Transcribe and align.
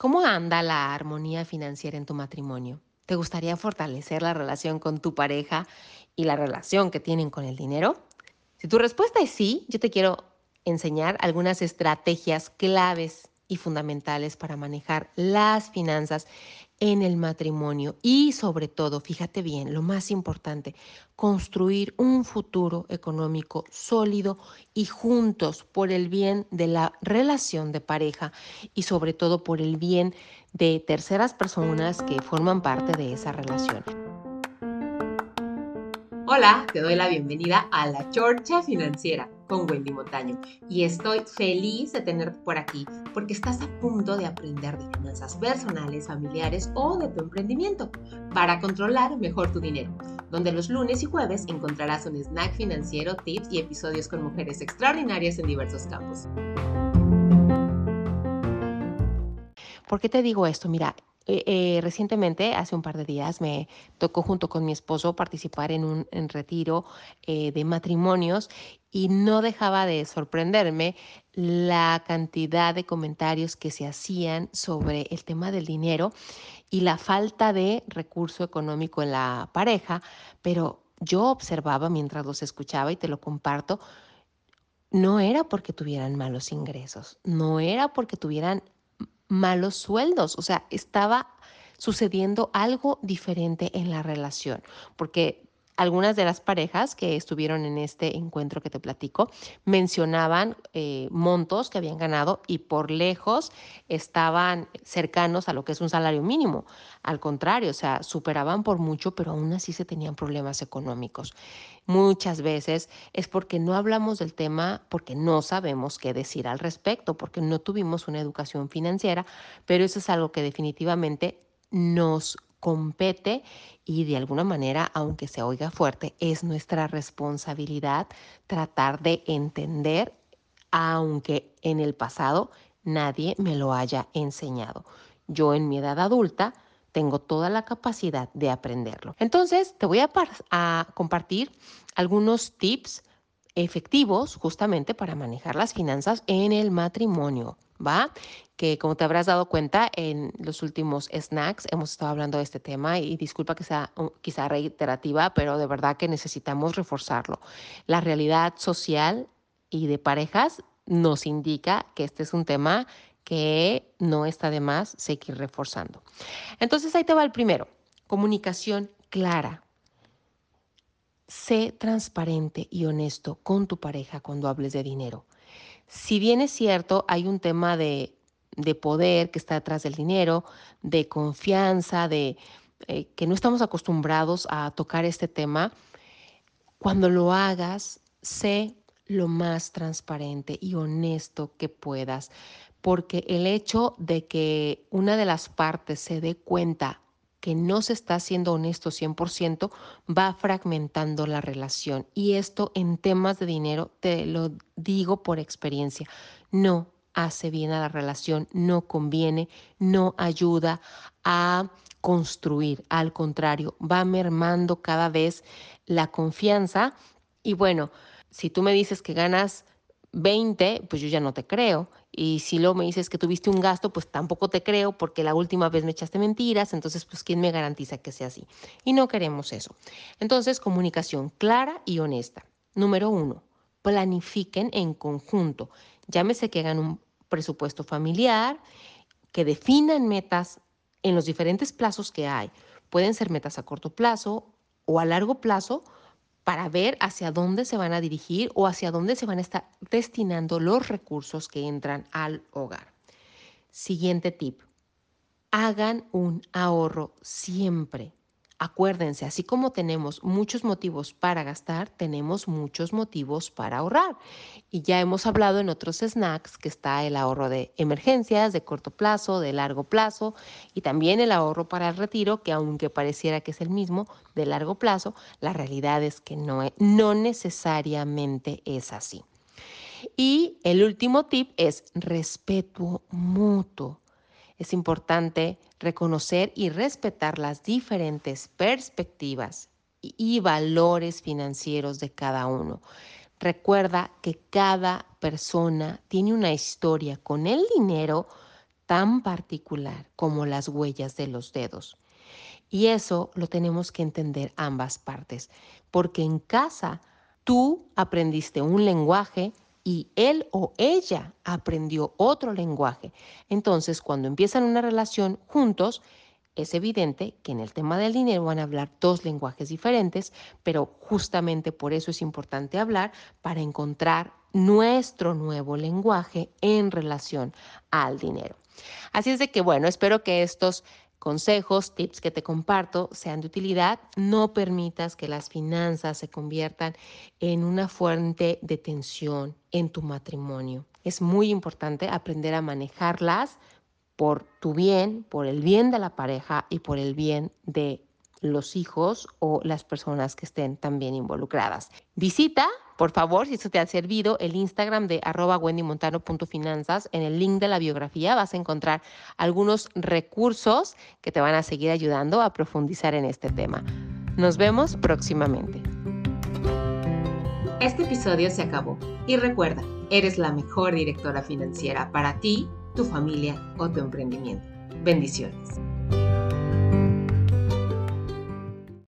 ¿Cómo 0.00 0.24
anda 0.24 0.62
la 0.62 0.94
armonía 0.94 1.44
financiera 1.44 1.98
en 1.98 2.06
tu 2.06 2.14
matrimonio? 2.14 2.80
¿Te 3.04 3.16
gustaría 3.16 3.54
fortalecer 3.58 4.22
la 4.22 4.32
relación 4.32 4.78
con 4.78 4.98
tu 4.98 5.14
pareja 5.14 5.68
y 6.16 6.24
la 6.24 6.36
relación 6.36 6.90
que 6.90 7.00
tienen 7.00 7.28
con 7.28 7.44
el 7.44 7.54
dinero? 7.54 8.02
Si 8.56 8.66
tu 8.66 8.78
respuesta 8.78 9.20
es 9.20 9.28
sí, 9.28 9.66
yo 9.68 9.78
te 9.78 9.90
quiero 9.90 10.24
enseñar 10.64 11.18
algunas 11.20 11.60
estrategias 11.60 12.48
claves 12.48 13.28
y 13.46 13.58
fundamentales 13.58 14.38
para 14.38 14.56
manejar 14.56 15.10
las 15.16 15.70
finanzas 15.70 16.26
en 16.80 17.02
el 17.02 17.16
matrimonio 17.16 17.96
y 18.02 18.32
sobre 18.32 18.66
todo, 18.66 19.00
fíjate 19.00 19.42
bien, 19.42 19.72
lo 19.72 19.82
más 19.82 20.10
importante, 20.10 20.74
construir 21.14 21.94
un 21.98 22.24
futuro 22.24 22.86
económico 22.88 23.64
sólido 23.70 24.38
y 24.74 24.86
juntos 24.86 25.64
por 25.64 25.92
el 25.92 26.08
bien 26.08 26.46
de 26.50 26.66
la 26.66 26.92
relación 27.02 27.70
de 27.70 27.80
pareja 27.80 28.32
y 28.74 28.82
sobre 28.82 29.12
todo 29.12 29.44
por 29.44 29.60
el 29.60 29.76
bien 29.76 30.14
de 30.54 30.82
terceras 30.84 31.34
personas 31.34 32.02
que 32.02 32.20
forman 32.22 32.62
parte 32.62 32.92
de 32.92 33.12
esa 33.12 33.32
relación. 33.32 33.84
Hola, 36.26 36.66
te 36.72 36.80
doy 36.80 36.94
la 36.94 37.08
bienvenida 37.08 37.68
a 37.70 37.86
la 37.86 38.08
Chorcha 38.10 38.62
Financiera 38.62 39.28
con 39.50 39.68
Wendy 39.68 39.92
Montaño 39.92 40.40
y 40.68 40.84
estoy 40.84 41.22
feliz 41.26 41.92
de 41.92 42.00
tenerte 42.00 42.38
por 42.44 42.56
aquí 42.56 42.86
porque 43.12 43.32
estás 43.32 43.60
a 43.60 43.80
punto 43.80 44.16
de 44.16 44.24
aprender 44.24 44.78
de 44.78 44.96
finanzas 44.96 45.36
personales, 45.36 46.06
familiares 46.06 46.70
o 46.76 46.96
de 46.96 47.08
tu 47.08 47.24
emprendimiento 47.24 47.90
para 48.32 48.60
controlar 48.60 49.18
mejor 49.18 49.52
tu 49.52 49.60
dinero, 49.60 49.92
donde 50.30 50.52
los 50.52 50.70
lunes 50.70 51.02
y 51.02 51.06
jueves 51.06 51.44
encontrarás 51.48 52.06
un 52.06 52.14
snack 52.16 52.54
financiero, 52.54 53.16
tips 53.16 53.52
y 53.52 53.58
episodios 53.58 54.06
con 54.06 54.22
mujeres 54.22 54.60
extraordinarias 54.60 55.40
en 55.40 55.48
diversos 55.48 55.88
campos. 55.88 56.28
¿Por 59.88 59.98
qué 59.98 60.08
te 60.08 60.22
digo 60.22 60.46
esto? 60.46 60.68
Mira, 60.68 60.94
eh, 61.32 61.44
eh, 61.46 61.80
recientemente, 61.80 62.54
hace 62.54 62.74
un 62.74 62.82
par 62.82 62.96
de 62.96 63.04
días, 63.04 63.40
me 63.40 63.68
tocó 63.98 64.22
junto 64.22 64.48
con 64.48 64.64
mi 64.64 64.72
esposo 64.72 65.14
participar 65.14 65.70
en 65.70 65.84
un 65.84 66.06
retiro 66.28 66.84
eh, 67.22 67.52
de 67.52 67.64
matrimonios 67.64 68.50
y 68.90 69.08
no 69.08 69.40
dejaba 69.40 69.86
de 69.86 70.04
sorprenderme 70.06 70.96
la 71.32 72.02
cantidad 72.04 72.74
de 72.74 72.84
comentarios 72.84 73.54
que 73.54 73.70
se 73.70 73.86
hacían 73.86 74.48
sobre 74.52 75.06
el 75.12 75.22
tema 75.22 75.52
del 75.52 75.66
dinero 75.66 76.12
y 76.68 76.80
la 76.80 76.98
falta 76.98 77.52
de 77.52 77.84
recurso 77.86 78.42
económico 78.42 79.00
en 79.00 79.12
la 79.12 79.50
pareja, 79.52 80.02
pero 80.42 80.82
yo 80.98 81.26
observaba 81.26 81.88
mientras 81.90 82.26
los 82.26 82.42
escuchaba 82.42 82.90
y 82.90 82.96
te 82.96 83.06
lo 83.06 83.20
comparto, 83.20 83.78
no 84.90 85.20
era 85.20 85.44
porque 85.44 85.72
tuvieran 85.72 86.16
malos 86.16 86.50
ingresos, 86.50 87.20
no 87.22 87.60
era 87.60 87.92
porque 87.92 88.16
tuvieran 88.16 88.64
malos 89.30 89.76
sueldos, 89.76 90.36
o 90.36 90.42
sea, 90.42 90.66
estaba 90.70 91.34
sucediendo 91.78 92.50
algo 92.52 92.98
diferente 93.02 93.70
en 93.78 93.90
la 93.90 94.02
relación, 94.02 94.62
porque 94.96 95.49
algunas 95.80 96.14
de 96.14 96.26
las 96.26 96.42
parejas 96.42 96.94
que 96.94 97.16
estuvieron 97.16 97.64
en 97.64 97.78
este 97.78 98.14
encuentro 98.18 98.60
que 98.60 98.68
te 98.68 98.78
platico 98.78 99.30
mencionaban 99.64 100.54
eh, 100.74 101.08
montos 101.10 101.70
que 101.70 101.78
habían 101.78 101.96
ganado 101.96 102.42
y 102.46 102.58
por 102.58 102.90
lejos 102.90 103.50
estaban 103.88 104.68
cercanos 104.84 105.48
a 105.48 105.54
lo 105.54 105.64
que 105.64 105.72
es 105.72 105.80
un 105.80 105.88
salario 105.88 106.20
mínimo. 106.20 106.66
Al 107.02 107.18
contrario, 107.18 107.70
o 107.70 107.72
sea, 107.72 108.02
superaban 108.02 108.62
por 108.62 108.76
mucho, 108.76 109.14
pero 109.14 109.30
aún 109.30 109.54
así 109.54 109.72
se 109.72 109.86
tenían 109.86 110.16
problemas 110.16 110.60
económicos. 110.60 111.32
Muchas 111.86 112.42
veces 112.42 112.90
es 113.14 113.26
porque 113.26 113.58
no 113.58 113.74
hablamos 113.74 114.18
del 114.18 114.34
tema, 114.34 114.82
porque 114.90 115.14
no 115.14 115.40
sabemos 115.40 115.96
qué 115.96 116.12
decir 116.12 116.46
al 116.46 116.58
respecto, 116.58 117.16
porque 117.16 117.40
no 117.40 117.58
tuvimos 117.58 118.06
una 118.06 118.20
educación 118.20 118.68
financiera, 118.68 119.24
pero 119.64 119.82
eso 119.82 119.98
es 119.98 120.10
algo 120.10 120.30
que 120.30 120.42
definitivamente 120.42 121.40
nos 121.70 122.36
compete 122.60 123.42
y 123.84 124.04
de 124.04 124.16
alguna 124.16 124.44
manera, 124.44 124.90
aunque 124.94 125.26
se 125.26 125.42
oiga 125.42 125.70
fuerte, 125.70 126.14
es 126.20 126.44
nuestra 126.44 126.86
responsabilidad 126.86 128.06
tratar 128.46 129.00
de 129.00 129.24
entender, 129.26 130.12
aunque 130.70 131.54
en 131.62 131.80
el 131.80 131.94
pasado 131.94 132.50
nadie 132.84 133.34
me 133.38 133.56
lo 133.56 133.72
haya 133.72 134.08
enseñado. 134.12 134.84
Yo 135.26 135.54
en 135.54 135.68
mi 135.68 135.78
edad 135.78 135.98
adulta 135.98 136.54
tengo 136.92 137.20
toda 137.20 137.50
la 137.50 137.64
capacidad 137.64 138.28
de 138.34 138.50
aprenderlo. 138.50 139.14
Entonces, 139.18 139.76
te 139.78 139.86
voy 139.86 140.00
a, 140.00 140.10
a 140.50 140.86
compartir 140.94 141.52
algunos 141.94 142.52
tips 142.52 143.02
efectivos 143.54 144.36
justamente 144.36 144.94
para 144.94 145.14
manejar 145.14 145.56
las 145.56 145.72
finanzas 145.72 146.22
en 146.26 146.52
el 146.52 146.70
matrimonio. 146.70 147.56
¿Va? 147.84 148.12
Que 148.56 148.78
como 148.78 148.94
te 148.96 149.04
habrás 149.04 149.26
dado 149.26 149.48
cuenta 149.48 149.90
en 149.94 150.32
los 150.38 150.62
últimos 150.62 151.08
snacks 151.12 151.66
hemos 151.70 151.92
estado 151.92 152.10
hablando 152.10 152.38
de 152.38 152.44
este 152.44 152.60
tema 152.60 152.98
y 152.98 153.16
disculpa 153.16 153.54
que 153.54 153.64
sea 153.64 153.92
quizá 154.20 154.48
reiterativa, 154.48 155.32
pero 155.34 155.58
de 155.58 155.66
verdad 155.66 155.96
que 155.96 156.08
necesitamos 156.08 156.76
reforzarlo. 156.76 157.40
La 157.86 158.00
realidad 158.00 158.54
social 158.56 159.28
y 159.70 159.86
de 159.86 159.98
parejas 159.98 160.62
nos 160.86 161.26
indica 161.26 161.86
que 161.94 162.04
este 162.04 162.24
es 162.24 162.34
un 162.34 162.44
tema 162.44 162.86
que 163.24 163.94
no 163.98 164.26
está 164.26 164.50
de 164.50 164.60
más 164.60 164.94
seguir 164.98 165.38
reforzando. 165.38 166.02
Entonces 166.58 166.94
ahí 166.94 167.04
te 167.04 167.14
va 167.14 167.22
el 167.22 167.32
primero, 167.32 167.68
comunicación 168.06 168.90
clara. 169.08 169.62
Sé 171.28 171.70
transparente 171.70 172.66
y 172.70 172.86
honesto 172.86 173.36
con 173.36 173.68
tu 173.68 173.78
pareja 173.78 174.18
cuando 174.18 174.48
hables 174.48 174.72
de 174.72 174.82
dinero. 174.82 175.26
Si 175.90 176.20
bien 176.20 176.40
es 176.40 176.52
cierto, 176.52 177.04
hay 177.08 177.26
un 177.26 177.40
tema 177.40 177.76
de, 177.76 178.14
poder 178.80 179.32
que 179.32 179.40
está 179.40 179.54
detrás 179.54 179.82
del 179.82 179.94
dinero, 179.94 180.44
de 180.82 181.08
confianza, 181.08 182.06
de 182.06 182.36
eh, 182.86 183.08
que 183.16 183.26
no 183.26 183.34
estamos 183.34 183.60
acostumbrados 183.60 184.46
a 184.50 184.70
tocar 184.70 185.04
este 185.04 185.26
tema, 185.26 185.72
cuando 186.78 187.10
lo 187.10 187.32
hagas, 187.32 188.00
sé 188.22 188.76
lo 189.06 189.26
más 189.26 189.72
transparente 189.72 190.56
y 190.60 190.74
honesto 190.74 191.54
que 191.56 191.68
puedas, 191.68 192.30
porque 192.80 193.24
el 193.26 193.48
hecho 193.48 193.96
de 193.98 194.26
que 194.28 194.86
una 194.90 195.16
de 195.16 195.24
las 195.24 195.48
partes 195.48 195.98
se 195.98 196.20
dé 196.20 196.36
cuenta 196.36 197.00
que 197.40 197.54
no 197.54 197.82
se 197.82 197.94
está 197.94 198.20
siendo 198.20 198.52
honesto 198.52 198.90
100%, 198.90 199.70
va 200.08 200.34
fragmentando 200.34 201.26
la 201.26 201.40
relación. 201.40 202.06
Y 202.14 202.34
esto 202.34 202.70
en 202.74 202.98
temas 202.98 203.38
de 203.38 203.46
dinero, 203.46 203.90
te 204.00 204.26
lo 204.26 204.52
digo 204.76 205.22
por 205.22 205.38
experiencia, 205.38 206.06
no 206.50 206.88
hace 207.14 207.50
bien 207.50 207.72
a 207.72 207.80
la 207.80 207.88
relación, 207.88 208.48
no 208.52 208.82
conviene, 208.82 209.48
no 209.78 210.14
ayuda 210.18 210.80
a 211.24 211.70
construir, 212.00 212.84
al 212.88 213.12
contrario, 213.12 213.76
va 213.80 214.04
mermando 214.04 214.80
cada 214.80 215.08
vez 215.08 215.44
la 215.86 216.10
confianza. 216.10 216.94
Y 217.42 217.54
bueno, 217.54 217.90
si 218.30 218.48
tú 218.50 218.62
me 218.62 218.72
dices 218.72 219.02
que 219.02 219.12
ganas 219.12 219.64
20, 220.12 220.86
pues 220.88 221.00
yo 221.02 221.08
ya 221.08 221.20
no 221.20 221.32
te 221.32 221.46
creo. 221.46 221.90
Y 222.12 222.40
si 222.40 222.58
luego 222.58 222.74
me 222.74 222.84
dices 222.84 223.08
que 223.08 223.18
tuviste 223.18 223.50
un 223.50 223.60
gasto, 223.60 223.92
pues 223.92 224.06
tampoco 224.06 224.48
te 224.48 224.62
creo 224.62 224.96
porque 224.96 225.22
la 225.22 225.34
última 225.34 225.68
vez 225.68 225.84
me 225.84 225.92
echaste 225.92 226.18
mentiras, 226.18 226.72
entonces 226.72 227.04
pues 227.04 227.22
¿quién 227.22 227.40
me 227.40 227.52
garantiza 227.52 227.98
que 227.98 228.12
sea 228.12 228.26
así? 228.26 228.46
Y 228.84 228.92
no 228.92 229.08
queremos 229.08 229.52
eso. 229.52 229.74
Entonces, 230.18 230.60
comunicación 230.60 231.30
clara 231.38 231.82
y 231.84 232.00
honesta. 232.00 232.44
Número 232.74 233.10
uno, 233.10 233.42
planifiquen 233.82 234.70
en 234.72 234.94
conjunto. 234.94 235.70
Llámese 236.08 236.50
que 236.50 236.60
hagan 236.60 236.78
un 236.78 237.00
presupuesto 237.28 237.84
familiar, 237.84 238.58
que 239.32 239.44
definan 239.44 240.08
metas 240.08 240.60
en 241.02 241.14
los 241.14 241.24
diferentes 241.24 241.72
plazos 241.72 242.10
que 242.10 242.26
hay. 242.26 242.50
Pueden 242.90 243.14
ser 243.14 243.30
metas 243.30 243.58
a 243.58 243.62
corto 243.62 243.90
plazo 243.90 244.46
o 244.84 244.98
a 244.98 245.04
largo 245.04 245.40
plazo 245.40 245.84
para 246.44 246.68
ver 246.68 246.96
hacia 247.00 247.32
dónde 247.32 247.64
se 247.64 247.76
van 247.76 247.92
a 247.92 248.00
dirigir 248.00 248.50
o 248.54 248.66
hacia 248.66 248.90
dónde 248.90 249.16
se 249.16 249.26
van 249.26 249.38
a 249.38 249.42
estar 249.42 249.68
destinando 249.90 250.60
los 250.60 250.88
recursos 250.88 251.48
que 251.48 251.66
entran 251.66 252.06
al 252.12 252.42
hogar. 252.50 252.92
Siguiente 253.70 254.30
tip. 254.30 254.60
Hagan 255.50 256.04
un 256.12 256.42
ahorro 256.52 257.14
siempre. 257.22 258.12
Acuérdense, 258.62 259.24
así 259.24 259.42
como 259.42 259.72
tenemos 259.72 260.22
muchos 260.22 260.64
motivos 260.64 261.14
para 261.14 261.44
gastar, 261.44 261.88
tenemos 261.88 262.46
muchos 262.46 262.92
motivos 262.92 263.50
para 263.50 263.78
ahorrar. 263.78 264.18
Y 264.70 264.82
ya 264.82 265.00
hemos 265.00 265.24
hablado 265.24 265.60
en 265.60 265.70
otros 265.70 266.00
snacks 266.00 266.58
que 266.58 266.68
está 266.68 267.02
el 267.04 267.16
ahorro 267.16 267.48
de 267.48 267.72
emergencias, 267.78 268.52
de 268.52 268.62
corto 268.62 268.90
plazo, 268.90 269.40
de 269.40 269.54
largo 269.54 269.84
plazo 269.84 270.34
y 270.74 270.82
también 270.82 271.20
el 271.20 271.32
ahorro 271.32 271.70
para 271.70 271.88
el 271.88 271.96
retiro, 271.96 272.42
que 272.42 272.52
aunque 272.52 272.90
pareciera 272.90 273.40
que 273.40 273.52
es 273.52 273.62
el 273.62 273.70
mismo, 273.70 274.06
de 274.34 274.44
largo 274.44 274.74
plazo, 274.74 275.14
la 275.40 275.54
realidad 275.54 276.02
es 276.02 276.20
que 276.20 276.36
no, 276.36 276.70
no 276.76 277.14
necesariamente 277.14 278.60
es 278.66 278.92
así. 278.92 279.24
Y 280.18 280.58
el 280.64 280.84
último 280.84 281.24
tip 281.24 281.52
es 281.56 281.84
respeto 281.94 283.04
mutuo. 283.08 283.99
Es 284.60 284.74
importante 284.74 285.58
reconocer 285.78 286.52
y 286.54 286.68
respetar 286.68 287.38
las 287.38 287.62
diferentes 287.62 288.48
perspectivas 288.48 289.70
y 290.02 290.40
valores 290.40 291.22
financieros 291.22 291.98
de 291.98 292.10
cada 292.12 292.44
uno. 292.46 292.82
Recuerda 293.38 294.10
que 294.20 294.38
cada 294.50 295.06
persona 295.18 296.02
tiene 296.08 296.34
una 296.34 296.52
historia 296.52 297.16
con 297.16 297.46
el 297.46 297.64
dinero 297.74 298.28
tan 298.84 299.22
particular 299.22 300.10
como 300.14 300.44
las 300.44 300.68
huellas 300.68 301.16
de 301.16 301.28
los 301.28 301.54
dedos. 301.54 301.96
Y 302.68 302.88
eso 302.88 303.30
lo 303.32 303.46
tenemos 303.46 303.90
que 303.90 304.02
entender 304.02 304.52
ambas 304.56 304.98
partes, 304.98 305.48
porque 305.90 306.22
en 306.22 306.38
casa 306.38 307.00
tú 307.44 307.88
aprendiste 307.96 308.60
un 308.60 308.84
lenguaje 308.84 309.54
y 309.84 310.08
él 310.16 310.46
o 310.52 310.72
ella 310.78 311.32
aprendió 311.44 312.14
otro 312.16 312.52
lenguaje. 312.52 313.12
Entonces, 313.48 314.02
cuando 314.02 314.28
empiezan 314.28 314.64
una 314.64 314.82
relación 314.82 315.38
juntos, 315.46 316.02
es 316.56 316.74
evidente 316.74 317.34
que 317.42 317.52
en 317.52 317.60
el 317.60 317.72
tema 317.72 317.98
del 317.98 318.12
dinero 318.12 318.44
van 318.44 318.58
a 318.58 318.64
hablar 318.64 318.90
dos 319.00 319.24
lenguajes 319.24 319.68
diferentes, 319.68 320.32
pero 320.62 320.86
justamente 321.00 321.72
por 321.72 321.92
eso 321.92 322.10
es 322.10 322.22
importante 322.22 322.78
hablar 322.78 323.12
para 323.40 323.60
encontrar 323.60 324.32
nuestro 324.52 325.34
nuevo 325.34 325.76
lenguaje 325.76 326.50
en 326.60 326.90
relación 326.90 327.54
al 327.90 328.18
dinero. 328.18 328.56
Así 329.12 329.30
es 329.30 329.38
de 329.38 329.50
que, 329.50 329.60
bueno, 329.60 329.88
espero 329.88 330.22
que 330.22 330.42
estos 330.42 330.84
consejos, 331.20 331.94
tips 331.94 332.20
que 332.20 332.32
te 332.32 332.42
comparto 332.42 333.08
sean 333.12 333.40
de 333.40 333.46
utilidad. 333.46 334.00
No 334.16 334.52
permitas 334.52 335.14
que 335.14 335.28
las 335.28 335.48
finanzas 335.48 336.18
se 336.18 336.28
conviertan 336.28 336.96
en 337.38 337.62
una 337.62 337.86
fuente 337.86 338.58
de 338.62 338.78
tensión 338.78 339.54
en 339.70 339.90
tu 339.90 340.02
matrimonio. 340.02 340.86
Es 341.04 341.22
muy 341.22 341.50
importante 341.50 342.08
aprender 342.08 342.54
a 342.54 342.62
manejarlas 342.62 343.58
por 344.16 344.44
tu 344.60 344.74
bien, 344.74 345.24
por 345.28 345.46
el 345.46 345.60
bien 345.60 345.90
de 345.90 345.98
la 345.98 346.16
pareja 346.16 346.66
y 346.68 346.80
por 346.80 346.98
el 346.98 347.14
bien 347.14 347.52
de 347.62 348.02
los 348.40 348.74
hijos 348.74 349.28
o 349.38 349.60
las 349.62 349.84
personas 349.84 350.34
que 350.34 350.46
estén 350.46 350.76
también 350.76 351.14
involucradas. 351.14 351.90
Visita, 352.14 352.66
por 353.00 353.12
favor, 353.12 353.46
si 353.46 353.54
esto 353.54 353.70
te 353.70 353.78
ha 353.78 353.86
servido, 353.86 354.36
el 354.40 354.54
Instagram 354.54 355.06
de 355.06 355.20
arroba 355.24 355.56
wendymontano.finanzas. 355.56 357.08
En 357.12 357.22
el 357.22 357.38
link 357.38 357.58
de 357.58 357.66
la 357.66 357.78
biografía 357.78 358.34
vas 358.34 358.52
a 358.52 358.58
encontrar 358.58 359.00
algunos 359.38 359.88
recursos 359.94 360.96
que 361.22 361.32
te 361.32 361.40
van 361.40 361.54
a 361.54 361.62
seguir 361.62 361.92
ayudando 361.92 362.42
a 362.42 362.52
profundizar 362.52 363.14
en 363.14 363.24
este 363.24 363.48
tema. 363.48 363.82
Nos 364.36 364.58
vemos 364.58 364.96
próximamente. 364.96 365.82
Este 367.80 368.02
episodio 368.02 368.50
se 368.50 368.64
acabó 368.64 368.98
y 369.26 369.38
recuerda, 369.38 369.82
eres 370.10 370.36
la 370.36 370.52
mejor 370.52 370.94
directora 370.94 371.40
financiera 371.40 372.12
para 372.12 372.38
ti, 372.40 372.68
tu 372.96 373.06
familia 373.06 373.58
o 373.78 373.88
tu 373.88 374.00
emprendimiento. 374.00 374.62
Bendiciones. 375.02 375.80